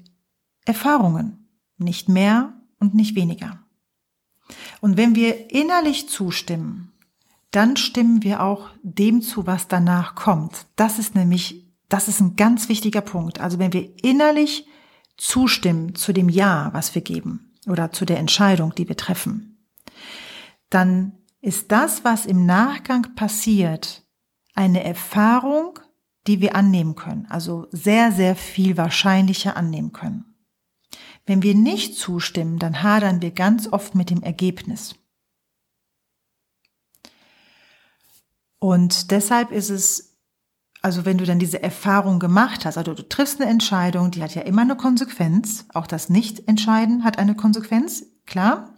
Erfahrungen, 0.66 1.48
nicht 1.78 2.10
mehr 2.10 2.52
und 2.78 2.94
nicht 2.94 3.14
weniger. 3.14 3.64
Und 4.82 4.98
wenn 4.98 5.14
wir 5.14 5.50
innerlich 5.50 6.10
zustimmen, 6.10 6.92
dann 7.50 7.76
stimmen 7.76 8.22
wir 8.22 8.42
auch 8.42 8.68
dem 8.82 9.22
zu, 9.22 9.46
was 9.46 9.68
danach 9.68 10.14
kommt. 10.14 10.66
Das 10.76 10.98
ist 10.98 11.14
nämlich, 11.14 11.72
das 11.88 12.08
ist 12.08 12.20
ein 12.20 12.36
ganz 12.36 12.68
wichtiger 12.68 13.00
Punkt. 13.00 13.40
Also 13.40 13.58
wenn 13.58 13.72
wir 13.72 13.92
innerlich 14.04 14.66
zustimmen 15.16 15.94
zu 15.94 16.12
dem 16.12 16.28
Ja, 16.28 16.70
was 16.72 16.94
wir 16.94 17.02
geben 17.02 17.54
oder 17.66 17.92
zu 17.92 18.04
der 18.04 18.18
Entscheidung, 18.18 18.74
die 18.74 18.88
wir 18.88 18.96
treffen, 18.96 19.66
dann 20.70 21.12
ist 21.40 21.70
das, 21.72 22.04
was 22.04 22.26
im 22.26 22.44
Nachgang 22.44 23.14
passiert, 23.14 24.04
eine 24.54 24.82
Erfahrung, 24.84 25.78
die 26.26 26.40
wir 26.40 26.56
annehmen 26.56 26.96
können, 26.96 27.26
also 27.28 27.68
sehr, 27.70 28.10
sehr 28.10 28.34
viel 28.34 28.76
wahrscheinlicher 28.76 29.56
annehmen 29.56 29.92
können. 29.92 30.34
Wenn 31.24 31.42
wir 31.42 31.54
nicht 31.54 31.96
zustimmen, 31.96 32.58
dann 32.58 32.82
hadern 32.82 33.22
wir 33.22 33.30
ganz 33.30 33.72
oft 33.72 33.94
mit 33.94 34.10
dem 34.10 34.22
Ergebnis. 34.22 34.96
Und 38.58 39.10
deshalb 39.10 39.52
ist 39.52 39.70
es, 39.70 40.16
also 40.82 41.04
wenn 41.04 41.18
du 41.18 41.24
dann 41.24 41.38
diese 41.38 41.62
Erfahrung 41.62 42.18
gemacht 42.18 42.64
hast, 42.64 42.78
also 42.78 42.94
du 42.94 43.08
triffst 43.08 43.40
eine 43.40 43.50
Entscheidung, 43.50 44.10
die 44.10 44.22
hat 44.22 44.34
ja 44.34 44.42
immer 44.42 44.62
eine 44.62 44.76
Konsequenz, 44.76 45.66
auch 45.74 45.86
das 45.86 46.08
Nicht-Entscheiden 46.08 47.04
hat 47.04 47.18
eine 47.18 47.34
Konsequenz, 47.34 48.04
klar, 48.26 48.74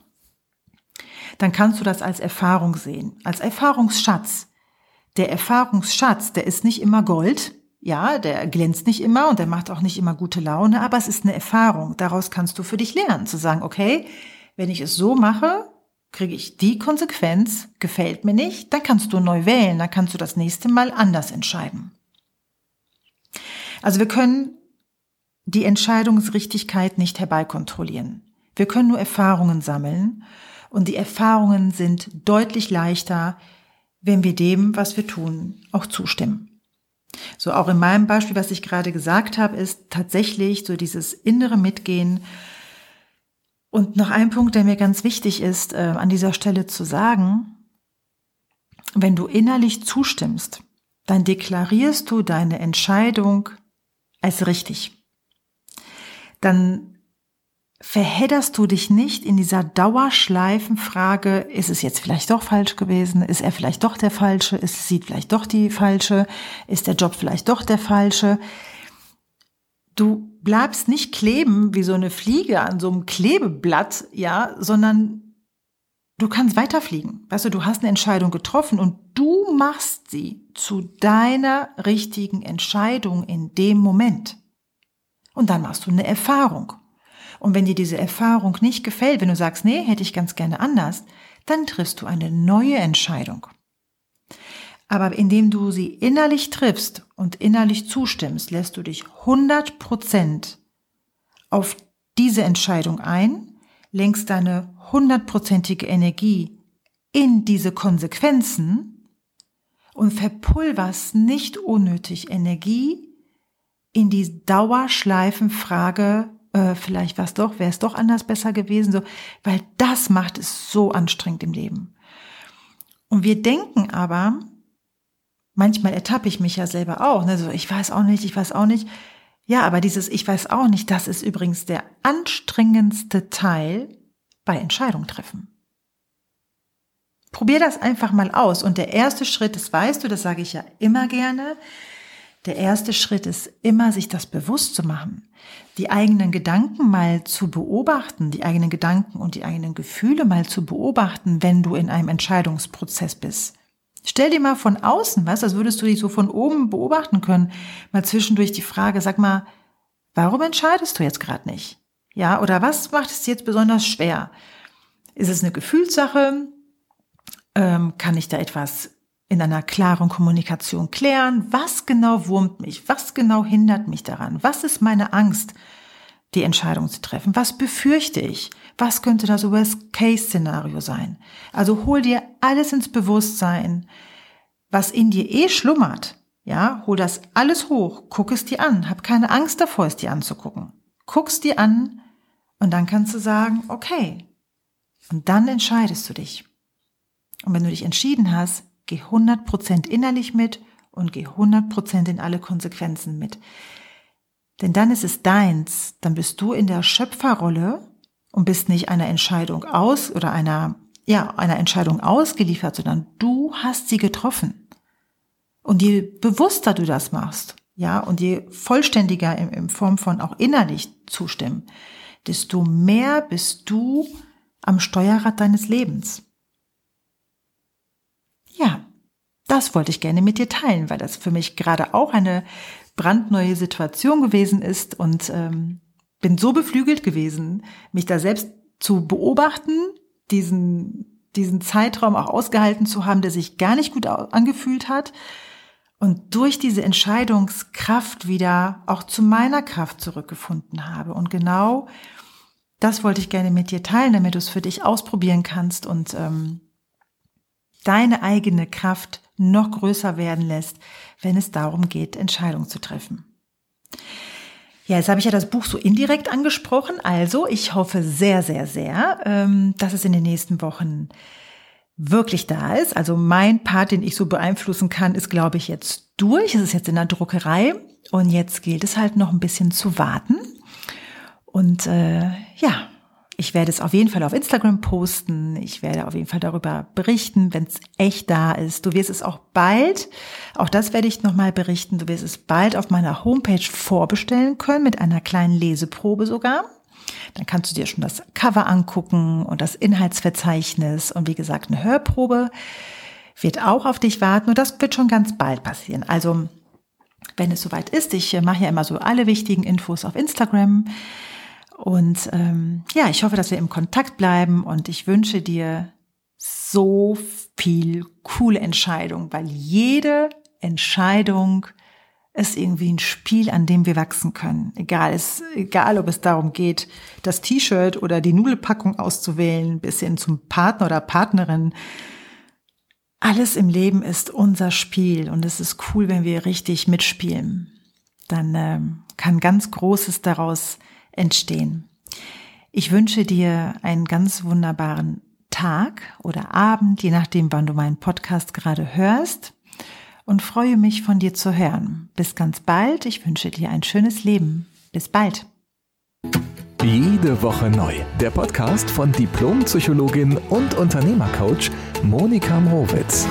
dann 1.39 1.53
kannst 1.53 1.79
du 1.81 1.85
das 1.85 2.03
als 2.03 2.21
Erfahrung 2.21 2.75
sehen, 2.77 3.19
als 3.25 3.41
Erfahrungsschatz 3.41 4.49
der 5.19 5.31
Erfahrungsschatz, 5.31 6.33
der 6.33 6.47
ist 6.47 6.65
nicht 6.65 6.81
immer 6.81 7.03
Gold, 7.03 7.55
ja, 7.81 8.19
der 8.19 8.47
glänzt 8.47 8.87
nicht 8.87 9.03
immer 9.03 9.29
und 9.29 9.39
der 9.39 9.47
macht 9.47 9.71
auch 9.71 9.83
nicht 9.83 9.99
immer 9.99 10.15
gute 10.15 10.41
Laune, 10.41 10.81
aber 10.81 10.97
es 10.97 11.09
ist 11.09 11.25
eine 11.25 11.35
Erfahrung. 11.35 11.97
Daraus 11.97 12.31
kannst 12.31 12.59
du 12.59 12.63
für 12.63 12.77
dich 12.77 12.95
lernen, 12.95 13.27
zu 13.27 13.37
sagen, 13.37 13.63
okay, 13.63 14.07
wenn 14.57 14.71
ich 14.71 14.81
es 14.81 14.95
so 14.97 15.15
mache, 15.15 15.69
kriege 16.13 16.35
ich 16.35 16.57
die 16.57 16.79
Konsequenz, 16.79 17.69
gefällt 17.81 18.25
mir 18.25 18.35
nicht, 18.35 18.73
dann 18.73 18.83
kannst 18.83 19.13
du 19.13 19.21
neu 19.21 19.45
wählen, 19.45 19.79
dann 19.79 19.91
kannst 19.91 20.15
du 20.15 20.19
das 20.19 20.37
nächste 20.37 20.69
Mal 20.69 20.91
anders 20.91 21.31
entscheiden. 21.31 21.93
Also 23.83 23.99
wir 23.99 24.09
können 24.09 24.59
die 25.45 25.65
Entscheidungsrichtigkeit 25.65 26.99
nicht 26.99 27.19
herbeikontrollieren. 27.19 28.23
Wir 28.57 28.67
können 28.67 28.89
nur 28.89 28.99
Erfahrungen 28.99 29.61
sammeln 29.61 30.25
und 30.71 30.89
die 30.89 30.97
Erfahrungen 30.97 31.71
sind 31.71 32.11
deutlich 32.25 32.71
leichter, 32.71 33.39
wenn 34.01 34.25
wir 34.25 34.35
dem, 34.35 34.77
was 34.77 34.97
wir 34.97 35.07
tun, 35.07 35.61
auch 35.73 35.87
zustimmen. 35.87 36.61
So 37.39 37.53
auch 37.53 37.69
in 37.69 37.79
meinem 37.79 38.07
Beispiel, 38.07 38.37
was 38.37 38.51
ich 38.51 38.63
gerade 38.63 38.93
gesagt 38.93 39.39
habe, 39.39 39.57
ist 39.57 39.91
tatsächlich 39.91 40.67
so 40.67 40.77
dieses 40.77 41.13
innere 41.13 41.57
Mitgehen. 41.57 42.21
Und 43.71 43.97
noch 43.97 44.11
ein 44.11 44.31
Punkt, 44.31 44.55
der 44.55 44.65
mir 44.65 44.77
ganz 44.77 45.05
wichtig 45.05 45.43
ist, 45.43 45.75
äh, 45.75 45.95
an 45.97 46.09
dieser 46.09 46.33
Stelle 46.33 46.67
zu 46.67 46.85
sagen, 46.85 47.57
wenn 48.95 49.15
du 49.15 49.27
innerlich 49.27 49.85
zustimmst, 49.85 50.63
dann 51.07 51.25
deklarierst 51.25 52.11
du 52.11 52.23
deine 52.23 52.59
Entscheidung 52.59 53.51
als 54.21 54.47
richtig. 54.47 54.93
Dann 56.41 56.99
verhedderst 57.81 58.59
du 58.59 58.67
dich 58.67 58.91
nicht 58.91 59.25
in 59.25 59.37
dieser 59.37 59.63
Dauerschleifenfrage, 59.63 61.39
ist 61.39 61.71
es 61.71 61.83
jetzt 61.83 62.01
vielleicht 62.01 62.31
doch 62.31 62.43
falsch 62.43 62.77
gewesen, 62.77 63.23
ist 63.23 63.41
er 63.41 63.53
vielleicht 63.53 63.85
doch 63.85 63.97
der 63.97 64.11
Falsche, 64.11 64.57
ist 64.57 64.89
sie 64.89 65.01
vielleicht 65.01 65.33
doch 65.33 65.47
die 65.47 65.71
Falsche, 65.71 66.27
ist 66.67 66.87
der 66.87 66.95
Job 66.95 67.15
vielleicht 67.15 67.49
doch 67.49 67.63
der 67.63 67.79
Falsche. 67.79 68.41
Du 69.95 70.38
bleibst 70.49 70.89
nicht 70.89 71.13
kleben 71.13 71.75
wie 71.75 71.83
so 71.83 71.93
eine 71.93 72.09
Fliege 72.09 72.63
an 72.63 72.81
so 72.81 72.91
einem 72.91 73.05
Klebeblatt, 73.05 74.07
ja, 74.13 74.57
sondern 74.59 75.35
du 76.17 76.27
kannst 76.31 76.57
weiterfliegen. 76.57 77.27
Weißt 77.29 77.45
du, 77.45 77.51
du 77.51 77.67
hast 77.67 77.81
eine 77.81 77.91
Entscheidung 77.91 78.31
getroffen 78.31 78.79
und 78.79 78.99
du 79.13 79.53
machst 79.53 80.11
sie 80.11 80.49
zu 80.55 80.81
deiner 80.81 81.69
richtigen 81.85 82.41
Entscheidung 82.41 83.25
in 83.25 83.55
dem 83.57 83.77
Moment. 83.77 84.39
Und 85.35 85.51
dann 85.51 85.61
machst 85.61 85.87
du 85.87 85.91
eine 85.91 86.07
Erfahrung. 86.07 86.73
Und 87.41 87.55
wenn 87.55 87.67
dir 87.67 87.75
diese 87.75 87.99
Erfahrung 87.99 88.57
nicht 88.63 88.85
gefällt, 88.85 89.21
wenn 89.21 89.29
du 89.29 89.37
sagst, 89.37 89.67
nee, 89.67 89.83
hätte 89.83 90.01
ich 90.03 90.15
ganz 90.15 90.35
gerne 90.35 90.61
anders, 90.61 91.05
dann 91.45 91.67
triffst 91.67 92.01
du 92.01 92.07
eine 92.07 92.31
neue 92.31 92.77
Entscheidung. 92.77 93.47
Aber 94.89 95.17
indem 95.17 95.51
du 95.51 95.71
sie 95.71 95.87
innerlich 95.87 96.51
triffst 96.51 97.07
und 97.15 97.37
innerlich 97.37 97.89
zustimmst, 97.89 98.51
lässt 98.51 98.77
du 98.77 98.83
dich 98.83 99.05
100 99.21 99.79
Prozent 99.79 100.59
auf 101.51 101.77
diese 102.17 102.43
Entscheidung 102.43 102.99
ein, 103.01 103.55
lenkst 103.93 104.31
deine 104.31 104.75
hundertprozentige 104.93 105.87
Energie 105.87 106.59
in 107.13 107.45
diese 107.45 107.73
Konsequenzen 107.73 109.09
und 109.95 110.13
verpulverst 110.13 111.15
nicht 111.15 111.59
unnötig 111.59 112.31
Energie 112.31 113.09
in 113.93 114.11
die 114.11 114.45
Dauerschleifenfrage 114.45 116.31
äh, 116.53 116.75
vielleicht 116.75 117.19
war 117.19 117.25
es 117.25 117.35
doch, 117.35 117.59
wäre 117.59 117.71
es 117.71 117.79
doch 117.79 117.95
anders 117.95 118.25
besser 118.25 118.53
gewesen, 118.53 118.93
so, 118.93 119.03
weil 119.45 119.61
das 119.77 120.11
macht 120.11 120.39
es 120.39 120.73
so 120.73 120.93
anstrengend 120.93 121.43
im 121.43 121.53
Leben. 121.53 121.95
Und 123.09 123.23
wir 123.25 123.41
denken 123.41 123.91
aber, 123.91 124.41
manchmal 125.59 125.93
ertappe 125.93 126.29
ich 126.29 126.39
mich 126.39 126.57
ja 126.57 126.69
selber 126.69 127.01
auch, 127.01 127.27
ne, 127.27 127.37
so, 127.37 127.51
ich 127.51 127.69
weiß 127.69 127.91
auch 127.91 128.05
nicht, 128.05 128.25
ich 128.25 128.35
weiß 128.35 128.53
auch 128.53 128.67
nicht. 128.67 128.89
Ja, 129.45 129.63
aber 129.63 129.81
dieses 129.81 130.09
Ich 130.09 130.27
weiß 130.27 130.51
auch 130.51 130.69
nicht, 130.69 130.91
das 130.91 131.09
ist 131.09 131.23
übrigens 131.23 131.65
der 131.67 131.83
anstrengendste 132.03 133.29
Teil 133.29 133.89
bei 134.45 134.57
Entscheidung 134.57 135.07
treffen. 135.07 135.49
Probier 137.33 137.59
das 137.59 137.81
einfach 137.83 138.13
mal 138.13 138.31
aus. 138.31 138.63
Und 138.63 138.79
der 138.79 138.93
erste 138.93 139.25
Schritt, 139.25 139.57
das 139.57 139.73
weißt 139.73 140.05
du, 140.05 140.09
das 140.09 140.23
sage 140.23 140.43
ich 140.43 140.53
ja 140.53 140.65
immer 140.79 141.09
gerne, 141.09 141.57
der 142.47 142.57
erste 142.57 142.93
Schritt 142.93 143.27
ist 143.27 143.51
immer, 143.63 143.91
sich 143.91 144.09
das 144.09 144.27
bewusst 144.27 144.77
zu 144.77 144.85
machen, 144.85 145.29
die 145.77 145.91
eigenen 145.91 146.31
Gedanken 146.31 146.89
mal 146.89 147.25
zu 147.25 147.51
beobachten, 147.51 148.31
die 148.31 148.45
eigenen 148.45 148.71
Gedanken 148.71 149.19
und 149.19 149.35
die 149.35 149.45
eigenen 149.45 149.75
Gefühle 149.75 150.25
mal 150.25 150.47
zu 150.47 150.65
beobachten, 150.65 151.43
wenn 151.43 151.65
du 151.65 151.75
in 151.75 151.91
einem 151.91 152.09
Entscheidungsprozess 152.09 153.17
bist. 153.17 153.58
Stell 154.05 154.31
dir 154.31 154.41
mal 154.41 154.57
von 154.57 154.77
außen, 154.77 155.27
was, 155.27 155.43
als 155.43 155.55
würdest 155.55 155.83
du 155.83 155.87
dich 155.87 155.99
so 155.99 156.09
von 156.09 156.31
oben 156.31 156.71
beobachten 156.71 157.21
können, 157.21 157.53
mal 157.93 158.05
zwischendurch 158.05 158.53
die 158.53 158.63
Frage, 158.63 159.01
sag 159.01 159.19
mal, 159.19 159.47
warum 160.15 160.41
entscheidest 160.43 160.99
du 160.99 161.03
jetzt 161.03 161.21
gerade 161.21 161.49
nicht? 161.49 161.79
Ja, 162.15 162.41
oder 162.41 162.63
was 162.63 162.91
macht 162.91 163.11
es 163.11 163.27
jetzt 163.27 163.45
besonders 163.45 163.87
schwer? 163.87 164.31
Ist 165.15 165.29
es 165.29 165.43
eine 165.43 165.53
Gefühlssache? 165.53 166.47
Ähm, 167.55 167.95
kann 167.99 168.17
ich 168.17 168.29
da 168.29 168.39
etwas 168.39 168.91
in 169.29 169.43
einer 169.43 169.63
klaren 169.63 170.09
Kommunikation 170.09 170.91
klären, 170.91 171.47
was 171.51 171.87
genau 171.87 172.29
wurmt 172.29 172.61
mich, 172.61 172.89
was 172.89 173.15
genau 173.15 173.45
hindert 173.45 173.89
mich 173.89 174.03
daran, 174.03 174.43
was 174.43 174.65
ist 174.65 174.81
meine 174.81 175.13
Angst, 175.13 175.55
die 176.35 176.43
Entscheidung 176.43 176.89
zu 176.89 177.01
treffen, 177.01 177.35
was 177.35 177.57
befürchte 177.57 178.21
ich, 178.21 178.51
was 178.77 179.03
könnte 179.03 179.27
das 179.27 179.51
Worst-Case-Szenario 179.51 180.81
sein. 180.81 181.19
Also 181.53 181.87
hol 181.87 182.03
dir 182.03 182.23
alles 182.41 182.73
ins 182.73 182.91
Bewusstsein, 182.91 183.89
was 184.71 184.91
in 184.91 185.11
dir 185.11 185.31
eh 185.31 185.49
schlummert. 185.49 186.17
Ja, 186.45 186.83
hol 186.87 186.97
das 186.97 187.23
alles 187.35 187.69
hoch, 187.69 188.05
guck 188.09 188.33
es 188.33 188.45
dir 188.45 188.61
an, 188.61 188.89
hab 188.89 189.03
keine 189.03 189.31
Angst 189.31 189.61
davor, 189.61 189.87
es 189.87 189.97
dir 189.97 190.13
anzugucken. 190.13 190.73
Guck's 191.07 191.41
dir 191.41 191.59
an 191.59 192.01
und 192.59 192.71
dann 192.73 192.87
kannst 192.87 193.15
du 193.15 193.19
sagen, 193.19 193.65
okay. 193.69 194.27
Und 195.11 195.29
dann 195.29 195.49
entscheidest 195.49 196.09
du 196.09 196.15
dich. 196.15 196.45
Und 197.45 197.55
wenn 197.55 197.65
du 197.65 197.71
dich 197.71 197.85
entschieden 197.85 198.33
hast, 198.35 198.65
Geh 198.89 199.03
100% 199.03 199.87
innerlich 199.87 200.33
mit 200.33 200.63
und 200.91 201.13
geh 201.13 201.27
100% 201.27 202.09
in 202.09 202.21
alle 202.21 202.39
Konsequenzen 202.39 203.19
mit. 203.19 203.39
Denn 204.61 204.73
dann 204.73 204.91
ist 204.91 205.05
es 205.05 205.23
deins, 205.23 205.97
dann 206.01 206.15
bist 206.15 206.41
du 206.41 206.53
in 206.53 206.67
der 206.67 206.83
Schöpferrolle 206.83 207.89
und 208.33 208.45
bist 208.45 208.69
nicht 208.69 208.89
einer 208.89 209.07
Entscheidung 209.07 209.65
aus 209.65 210.11
oder 210.11 210.33
einer, 210.33 210.77
ja, 211.07 211.35
einer 211.37 211.59
Entscheidung 211.59 212.01
ausgeliefert, 212.01 212.77
sondern 212.77 213.07
du 213.19 213.55
hast 213.55 213.89
sie 213.89 213.99
getroffen. 213.99 214.69
Und 215.63 215.83
je 215.83 216.01
bewusster 216.01 216.75
du 216.75 216.85
das 216.85 217.13
machst, 217.13 217.57
ja, 217.75 218.01
und 218.01 218.21
je 218.21 218.49
vollständiger 218.51 219.39
in, 219.39 219.51
in 219.51 219.69
Form 219.71 219.99
von 219.99 220.21
auch 220.21 220.39
innerlich 220.39 220.89
zustimmen, 221.07 221.67
desto 222.27 222.65
mehr 222.65 223.23
bist 223.23 223.71
du 223.71 224.07
am 224.63 224.81
Steuerrad 224.81 225.39
deines 225.41 225.69
Lebens. 225.69 226.23
Ja, 228.51 228.85
das 229.47 229.75
wollte 229.75 229.91
ich 229.91 230.01
gerne 230.01 230.21
mit 230.21 230.39
dir 230.39 230.49
teilen, 230.49 230.91
weil 230.91 230.99
das 230.99 231.17
für 231.17 231.31
mich 231.31 231.57
gerade 231.57 231.95
auch 231.95 232.13
eine 232.13 232.45
brandneue 232.99 233.57
Situation 233.57 234.21
gewesen 234.21 234.61
ist 234.61 234.99
und 234.99 235.31
ähm, 235.31 235.81
bin 236.21 236.37
so 236.37 236.53
beflügelt 236.53 237.03
gewesen, 237.03 237.65
mich 237.93 238.05
da 238.05 238.19
selbst 238.19 238.51
zu 238.81 239.07
beobachten, 239.07 239.73
diesen, 240.31 241.23
diesen 241.37 241.63
Zeitraum 241.63 242.17
auch 242.17 242.27
ausgehalten 242.27 242.85
zu 242.85 243.07
haben, 243.07 243.23
der 243.23 243.31
sich 243.31 243.57
gar 243.57 243.77
nicht 243.77 243.95
gut 243.95 244.07
angefühlt 244.07 244.89
hat 244.91 245.13
und 245.99 246.35
durch 246.35 246.59
diese 246.59 246.83
Entscheidungskraft 246.83 248.29
wieder 248.29 248.83
auch 248.87 249.05
zu 249.05 249.23
meiner 249.23 249.63
Kraft 249.63 250.01
zurückgefunden 250.01 250.93
habe. 250.93 251.15
Und 251.15 251.31
genau 251.31 251.89
das 252.81 253.05
wollte 253.05 253.21
ich 253.21 253.31
gerne 253.31 253.51
mit 253.51 253.71
dir 253.71 253.83
teilen, 253.83 254.13
damit 254.13 254.35
du 254.35 254.39
es 254.39 254.49
für 254.49 254.61
dich 254.61 254.85
ausprobieren 254.85 255.43
kannst 255.43 255.87
und 255.87 256.15
ähm, 256.15 256.61
deine 257.85 258.23
eigene 258.23 258.67
Kraft 258.67 259.23
noch 259.37 259.71
größer 259.71 260.17
werden 260.17 260.47
lässt, 260.47 260.77
wenn 261.21 261.37
es 261.37 261.51
darum 261.51 261.89
geht, 261.89 262.17
Entscheidungen 262.17 262.69
zu 262.69 262.81
treffen. 262.81 263.25
Ja, 264.87 264.97
jetzt 264.97 265.09
habe 265.09 265.21
ich 265.21 265.27
ja 265.27 265.31
das 265.31 265.51
Buch 265.51 265.65
so 265.65 265.77
indirekt 265.77 266.33
angesprochen. 266.33 266.99
Also 267.03 267.47
ich 267.47 267.75
hoffe 267.75 268.03
sehr, 268.03 268.43
sehr, 268.43 268.67
sehr, 268.67 269.21
ähm, 269.27 269.75
dass 269.77 269.93
es 269.93 270.05
in 270.05 270.13
den 270.13 270.23
nächsten 270.23 270.63
Wochen 270.63 271.11
wirklich 271.99 272.47
da 272.47 272.75
ist. 272.75 272.97
Also 272.97 273.17
mein 273.17 273.63
Part, 273.65 273.91
den 273.91 274.03
ich 274.03 274.17
so 274.17 274.27
beeinflussen 274.27 274.89
kann, 274.89 275.15
ist, 275.15 275.29
glaube 275.29 275.59
ich, 275.59 275.69
jetzt 275.69 276.15
durch. 276.17 276.55
Es 276.55 276.63
ist 276.63 276.73
jetzt 276.73 276.89
in 276.89 276.95
der 276.95 277.05
Druckerei 277.05 277.75
und 278.11 278.31
jetzt 278.31 278.63
gilt 278.63 278.83
es 278.83 278.97
halt 278.97 279.17
noch 279.17 279.31
ein 279.31 279.41
bisschen 279.41 279.73
zu 279.73 279.99
warten. 279.99 280.37
Und 281.45 281.87
äh, 281.87 282.31
ja, 282.57 282.89
ich 283.41 283.55
werde 283.55 283.71
es 283.71 283.81
auf 283.81 283.95
jeden 283.95 284.11
Fall 284.11 284.25
auf 284.25 284.33
Instagram 284.33 284.81
posten. 284.81 285.55
Ich 285.63 285.81
werde 285.81 286.09
auf 286.09 286.15
jeden 286.15 286.27
Fall 286.27 286.41
darüber 286.41 286.89
berichten, 286.97 287.55
wenn 287.55 287.65
es 287.65 287.79
echt 287.97 288.29
da 288.29 288.51
ist. 288.51 288.85
Du 288.85 288.93
wirst 288.93 289.11
es 289.11 289.23
auch 289.23 289.39
bald, 289.55 290.09
auch 290.57 290.69
das 290.69 290.93
werde 290.93 291.07
ich 291.07 291.23
nochmal 291.23 291.53
berichten, 291.53 291.99
du 291.99 292.09
wirst 292.09 292.25
es 292.25 292.37
bald 292.37 292.75
auf 292.75 292.91
meiner 292.91 293.25
Homepage 293.25 293.63
vorbestellen 293.63 294.59
können, 294.59 294.83
mit 294.83 295.01
einer 295.01 295.21
kleinen 295.21 295.55
Leseprobe 295.55 296.27
sogar. 296.27 296.65
Dann 297.35 297.47
kannst 297.47 297.71
du 297.71 297.77
dir 297.77 297.87
schon 297.87 298.03
das 298.03 298.25
Cover 298.35 298.67
angucken 298.67 299.47
und 299.47 299.61
das 299.61 299.77
Inhaltsverzeichnis 299.77 301.13
und 301.13 301.29
wie 301.29 301.37
gesagt 301.37 301.71
eine 301.71 301.85
Hörprobe 301.85 302.51
wird 303.41 303.65
auch 303.65 303.87
auf 303.87 304.01
dich 304.01 304.21
warten 304.21 304.49
und 304.49 304.59
das 304.59 304.81
wird 304.81 304.97
schon 304.97 305.07
ganz 305.07 305.39
bald 305.39 305.63
passieren. 305.63 306.03
Also 306.03 306.49
wenn 307.37 307.53
es 307.53 307.63
soweit 307.63 307.91
ist, 307.91 308.15
ich 308.15 308.33
mache 308.43 308.65
ja 308.65 308.69
immer 308.69 308.83
so 308.83 308.99
alle 308.99 309.29
wichtigen 309.29 309.63
Infos 309.63 310.05
auf 310.05 310.17
Instagram. 310.17 310.87
Und 311.79 312.29
ähm, 312.33 312.83
ja, 312.93 313.09
ich 313.09 313.23
hoffe, 313.23 313.37
dass 313.37 313.53
wir 313.53 313.59
im 313.59 313.69
Kontakt 313.69 314.17
bleiben 314.17 314.65
und 314.65 314.89
ich 314.89 315.07
wünsche 315.07 315.41
dir 315.41 315.93
so 316.37 317.17
viel 317.57 318.05
coole 318.25 318.59
Entscheidung, 318.59 319.33
weil 319.33 319.47
jede 319.47 320.29
Entscheidung 320.59 321.67
ist 322.35 322.57
irgendwie 322.57 322.93
ein 322.93 322.99
Spiel, 322.99 323.49
an 323.49 323.67
dem 323.67 323.87
wir 323.87 323.95
wachsen 323.95 324.35
können. 324.35 324.73
Egal, 324.75 325.13
es, 325.13 325.41
egal 325.55 325.99
ob 325.99 326.09
es 326.09 326.21
darum 326.21 326.53
geht, 326.53 326.89
das 327.23 327.43
T-Shirt 327.43 328.03
oder 328.03 328.21
die 328.21 328.33
Nudelpackung 328.33 328.99
auszuwählen, 328.99 329.79
bis 329.79 330.01
hin 330.01 330.17
zum 330.17 330.49
Partner 330.49 330.87
oder 330.87 331.01
Partnerin. 331.01 331.75
Alles 333.21 333.55
im 333.55 333.69
Leben 333.69 334.03
ist 334.03 334.31
unser 334.31 334.73
Spiel 334.73 335.31
und 335.31 335.45
es 335.45 335.61
ist 335.61 335.79
cool, 335.95 336.09
wenn 336.09 336.25
wir 336.25 336.45
richtig 336.45 336.89
mitspielen. 336.89 337.73
Dann 338.27 338.53
ähm, 338.57 339.03
kann 339.17 339.39
ganz 339.39 339.71
Großes 339.71 340.23
daraus 340.23 340.79
entstehen. 341.19 341.89
Ich 342.71 342.93
wünsche 342.93 343.25
dir 343.25 343.75
einen 343.83 344.05
ganz 344.05 344.45
wunderbaren 344.45 345.23
Tag 345.51 346.03
oder 346.23 346.55
Abend, 346.55 347.03
je 347.03 347.11
nachdem, 347.11 347.51
wann 347.51 347.67
du 347.67 347.73
meinen 347.73 347.97
Podcast 347.97 348.55
gerade 348.55 348.95
hörst 348.95 349.55
und 350.25 350.43
freue 350.43 350.77
mich 350.77 351.03
von 351.03 351.19
dir 351.19 351.35
zu 351.35 351.55
hören. 351.55 352.11
Bis 352.15 352.35
ganz 352.35 352.61
bald. 352.61 353.07
Ich 353.07 353.27
wünsche 353.27 353.51
dir 353.51 353.71
ein 353.71 353.83
schönes 353.83 354.25
Leben. 354.25 354.67
Bis 354.93 355.09
bald. 355.09 355.47
Jede 356.85 357.43
Woche 357.43 357.71
neu. 357.71 357.95
Der 358.21 358.31
Podcast 358.31 358.91
von 358.91 359.11
Diplompsychologin 359.11 360.37
und 360.51 360.75
Unternehmercoach 360.75 361.71
Monika 362.03 362.61
Mrowitz. 362.61 363.27